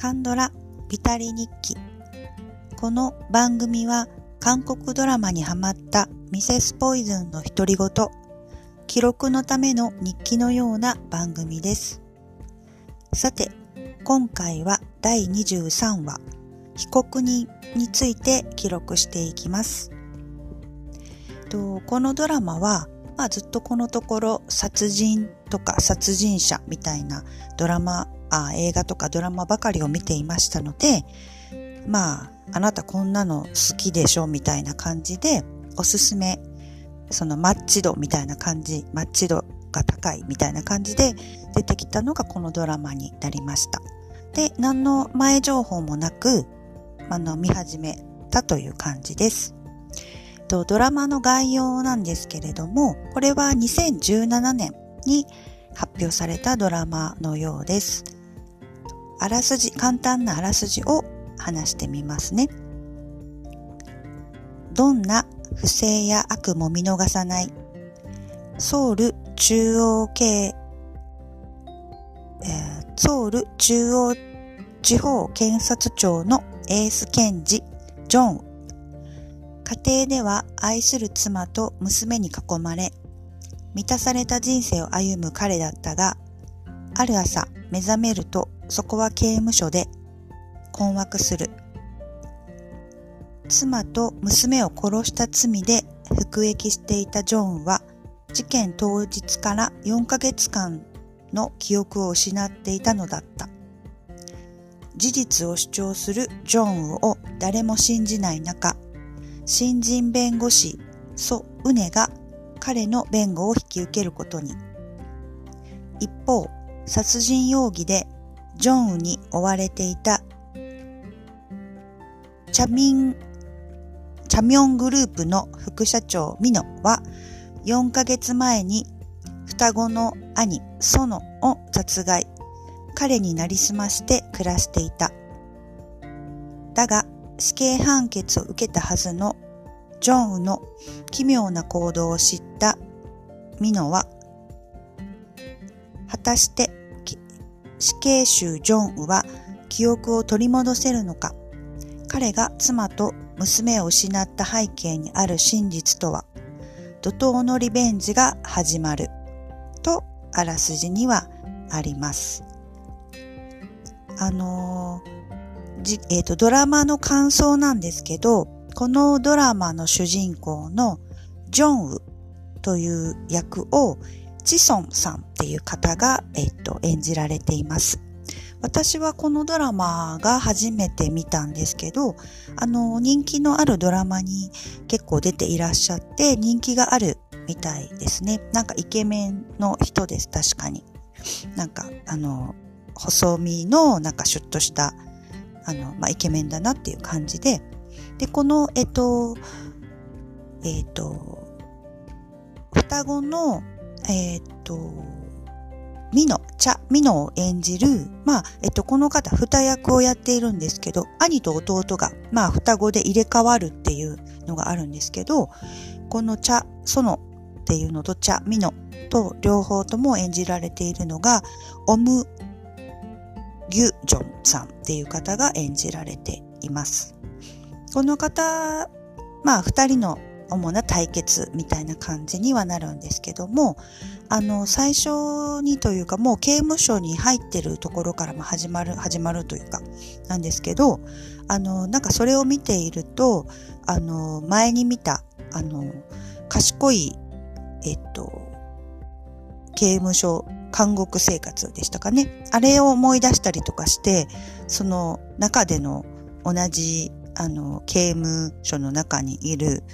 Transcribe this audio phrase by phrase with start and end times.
[0.00, 0.52] カンドラ
[0.88, 1.76] ビタリ日記。
[2.76, 4.06] この番組は
[4.38, 7.90] 韓国ドラマにハマったミセスポイズンの独り言
[8.86, 12.00] 記録のための日記のような番組です。
[13.12, 13.50] さて
[14.04, 16.20] 今回は第23話
[16.76, 19.90] 被告人について記録していきます。
[21.50, 22.86] とこのドラマは
[23.16, 27.24] まあ、ずっとこのところ殺人とか殺人者みたいな
[27.56, 31.04] ドラマあ映画とかドラマばかりを見ていましたので
[31.86, 35.44] まああなたこんなの好きでしょみたいな感じで
[35.76, 36.38] おすすめ
[37.10, 41.14] そのマッチ度みたいな感じマッチ度が高いみたいな感じで
[41.54, 43.80] 出てきたのがこのドラマになりました
[44.34, 46.44] で何の前情報もなく
[47.10, 47.98] あの見始め
[48.30, 49.54] たという感じです、
[50.48, 54.72] ドラマの概要なんですけれども、これは2017年
[55.04, 55.26] に
[55.74, 58.17] 発表されたドラマのようです。
[59.20, 61.04] あらすじ、簡単なあらすじを
[61.38, 62.48] 話してみますね。
[64.72, 67.52] どんな不正や悪も見逃さない。
[68.58, 74.16] ソウル中央系、えー、ソウル中央
[74.82, 77.62] 地方検察庁のエース検事、
[78.08, 78.48] ジョン
[79.84, 82.92] 家庭では愛する妻と娘に囲まれ、
[83.74, 86.16] 満たされた人生を歩む彼だったが、
[86.96, 89.86] ある朝目覚めるとそこは刑務所で
[90.72, 91.50] 困惑する。
[93.48, 95.82] 妻と娘を殺した罪で
[96.14, 97.82] 服役していたジョンは
[98.32, 100.82] 事件当日から4ヶ月間
[101.32, 103.48] の記憶を失っていたのだった。
[104.96, 108.76] 事実を主張するジョンを誰も信じない中、
[109.46, 110.78] 新人弁護士
[111.16, 112.10] ソ・ウネが
[112.60, 114.54] 彼の弁護を引き受けることに。
[116.00, 116.48] 一方、
[116.84, 118.06] 殺人容疑で
[118.58, 120.22] ジョンウに追われていた
[122.52, 123.16] チャミン、
[124.28, 127.00] チャミョングループの副社長ミノは
[127.64, 128.84] 4ヶ月前に
[129.46, 132.26] 双子の兄ソノを殺害。
[132.94, 135.12] 彼になりすまして暮らしていた。
[136.74, 137.04] だが
[137.38, 139.36] 死刑判決を受けたはずの
[140.00, 140.62] ジョンウの
[141.12, 142.76] 奇妙な行動を知った
[143.60, 144.06] ミノは、
[146.10, 146.67] 果たして
[147.78, 149.24] 死刑囚ジョンウは
[149.68, 151.34] 記憶を取り戻せるのか？
[152.08, 156.24] 彼が妻と娘を失った背景にある真実とは？
[157.02, 159.08] 怒涛のリベンジが始まる。
[159.82, 160.02] と
[160.32, 161.28] あらすじには
[161.70, 162.44] あります。
[164.18, 165.18] あのー
[165.82, 170.98] じ、えっ、ー、と、ドラマの感想なんですけど、このドラマの主人公の
[171.50, 172.02] ジョンウ
[172.62, 173.98] という役を
[174.48, 178.00] チソンさんっていう方が、えっ、と、演じられています。
[178.62, 182.16] 私はこのドラマが初めて見たんですけど、
[182.56, 184.50] あの、人気のあるドラマに
[184.86, 188.40] 結構出ていらっしゃって人気があるみたいですね。
[188.54, 190.82] なんかイケメンの人です、確かに。
[191.54, 192.54] なんか、あの、
[192.94, 194.94] 細身のなんかシュッとした
[195.66, 197.60] あの、まあ、イケメンだなっていう感じで、
[198.16, 199.36] で、この、えっと、
[200.64, 201.38] えっと、
[202.72, 203.62] 双子の、
[204.08, 204.78] えっと、
[206.12, 214.16] ミノ、茶、ミノを演じる、まあ、えっと、この方、二役をやっているんですけど、兄と弟が、まあ、双子で入れ替わるっていう
[214.46, 215.50] のがあるんですけど、
[216.08, 217.20] この茶、ソノ
[217.60, 218.72] っていうのと茶、ミノ
[219.10, 221.42] と両方とも演じられているのが、
[221.86, 222.26] オム
[223.68, 227.14] ギュ・ジョンさんっていう方が演じられています。
[227.92, 228.88] この方、
[229.44, 230.18] まあ二人の
[230.50, 233.76] 主な対決みたいな感じにはなるんですけども、
[234.28, 239.80] あの、最初にというかもう刑務所に入ってるところからも始まる、始まるというか、
[240.28, 241.00] なんですけど、
[241.48, 243.46] あの、なんかそれを見ていると、
[243.86, 245.22] あの、前に見た、
[245.52, 245.84] あの、
[246.48, 247.16] 賢い、
[247.84, 248.42] えっと、
[249.76, 250.44] 刑務所
[250.76, 252.44] 監獄生活でしたかね。
[252.52, 254.26] あれを思い出したりとかして、
[254.66, 256.04] その中での
[256.44, 259.84] 同じ、あの、刑務所の中にいる、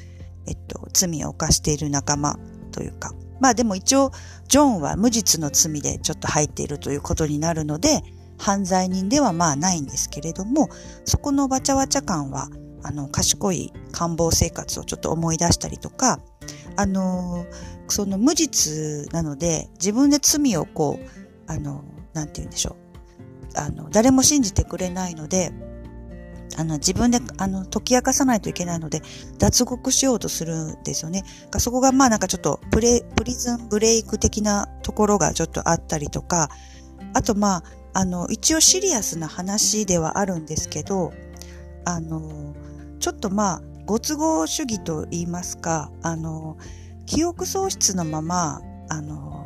[0.47, 2.39] えっと、罪を犯している仲間
[2.73, 3.13] というか。
[3.41, 4.13] まあでも一応、
[4.49, 8.03] ジョンは無実の罪でちょっと入っているということになるので、
[8.39, 10.69] 犯罪人ではまあないんですけれども、
[11.05, 12.49] そこのわちゃわちゃ感は、
[12.83, 16.21] あの、賢い官房生活をちょっと思い出したりとか、
[16.77, 17.47] あの、
[17.89, 23.59] その無実なので、自分で罪をこう、あの、なんて言うんでしょう。
[23.59, 25.53] あの、誰も信じてくれないので、
[26.57, 29.03] あの、自分で、あの、解き明かさないといけないので、
[29.39, 31.25] 脱獄しようとするんですよね。
[31.59, 36.51] そこが、まあなんかちょっと、プレ、プリズンブレイク的なところがちょっとあったりとか、
[37.13, 37.65] あとまあ、
[37.95, 41.13] あの、一応シリアスな話ではあるんですけど、
[41.85, 42.55] あの、
[42.99, 46.57] ちょっとまあ、ご都合主義と言いますか、あの、
[47.07, 49.45] 記憶喪失のまま、あの、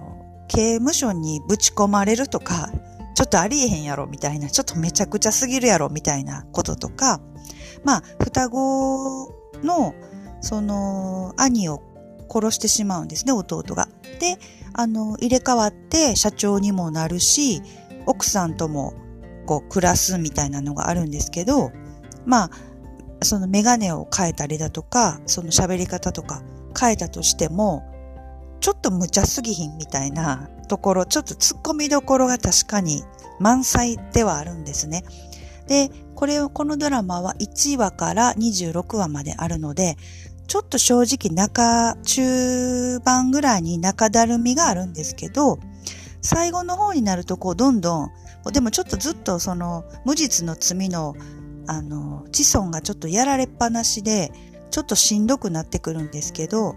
[0.49, 2.71] 刑務所にぶち込まれるとか、
[3.19, 7.21] ちょっとありえへんやろみたいな、ちょっとめちゃくちゃすぎるやろみたいなこととか、
[7.83, 9.35] まあ、双子
[9.65, 9.93] の、
[10.41, 11.83] その、兄を
[12.33, 13.89] 殺してしまうんですね、弟が。
[14.21, 14.39] で、
[14.73, 17.61] あの、入れ替わって社長にもなるし、
[18.07, 18.95] 奥さんとも、
[19.47, 21.73] こう、暮らすみたいなのがあるんですけど、
[22.25, 22.51] まあ、
[23.25, 26.41] そのメガネを変えたりだとか、その喋り方とか
[26.81, 27.83] 変えたとしても、
[28.61, 33.05] ちょっと無茶すぎひんみたいなところ、ちょっと突っ込みどころが確かに
[33.39, 35.05] 満載ではあるんですね。
[35.67, 39.97] で、これを、このドラマは1話から26話まであるので、
[40.47, 45.59] ちょっと正直中、中盤ぐらいに中だるみがあるんですけど、
[46.23, 48.11] 最後の方になるとこうどんどん、
[48.53, 51.15] でもちょっとずっとその無実の罪の
[51.69, 54.33] あの、子孫がちょっとやられっぱなしで、
[54.71, 56.75] ちょっとしんどくなってくるんですけど、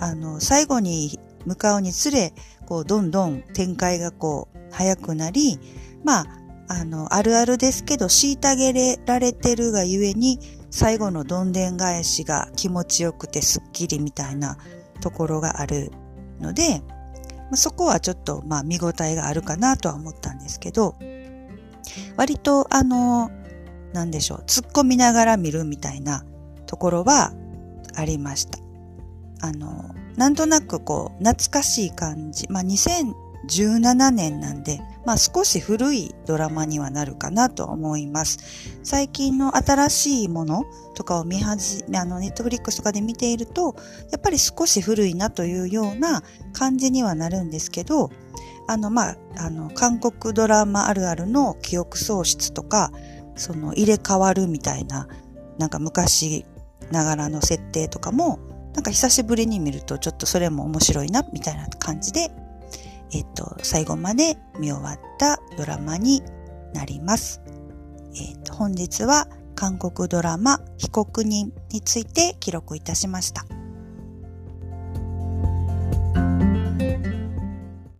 [0.00, 2.32] あの、最後に向かうにつれ、
[2.66, 5.58] こう、どんどん展開がこう、早くなり、
[6.04, 6.26] まあ、
[6.68, 10.38] あの、あるあるですけど、虐げられてるがゆえに、
[10.70, 14.58] 最後のどんでん返しが気持ちよくてスッキリみたいな
[15.00, 15.92] ところがある
[16.40, 16.82] ので、
[17.52, 20.96] そこはちょっと、まあ、見応えがあるかなとは思ったんですけど、
[22.16, 23.30] 割と、あの、
[23.92, 26.24] なんでしょう、突っ込みながら見るみたいな
[26.66, 27.32] ところは
[27.94, 28.63] ありました。
[29.44, 32.46] あの、なんとなくこう、懐かしい感じ。
[32.48, 38.38] まあ、2017年なんで、まあ少し古いドラマにはなるかなと思います。
[38.82, 40.64] 最近の新しいもの
[40.94, 43.74] とかを見始め、あの、ネットフリックスとかで見ていると、
[44.10, 46.22] やっぱり少し古いなというような
[46.54, 48.10] 感じにはなるんですけど、
[48.66, 52.92] あの、まあ、あの、韓国ドラマあるあるの記憶喪失とか、
[53.36, 55.06] その入れ替わるみたいな、
[55.58, 56.46] なんか昔
[56.90, 58.38] ながらの設定とかも、
[58.74, 62.30] なんか久しぶりに見るとちょっとそれも面白いな、みたいな感じで、
[63.12, 66.22] えっと、最後まで見終わったドラマに
[66.72, 67.40] なります。
[68.16, 73.46] えっと、本日は韓国ドラマ被告人について記録いたしました。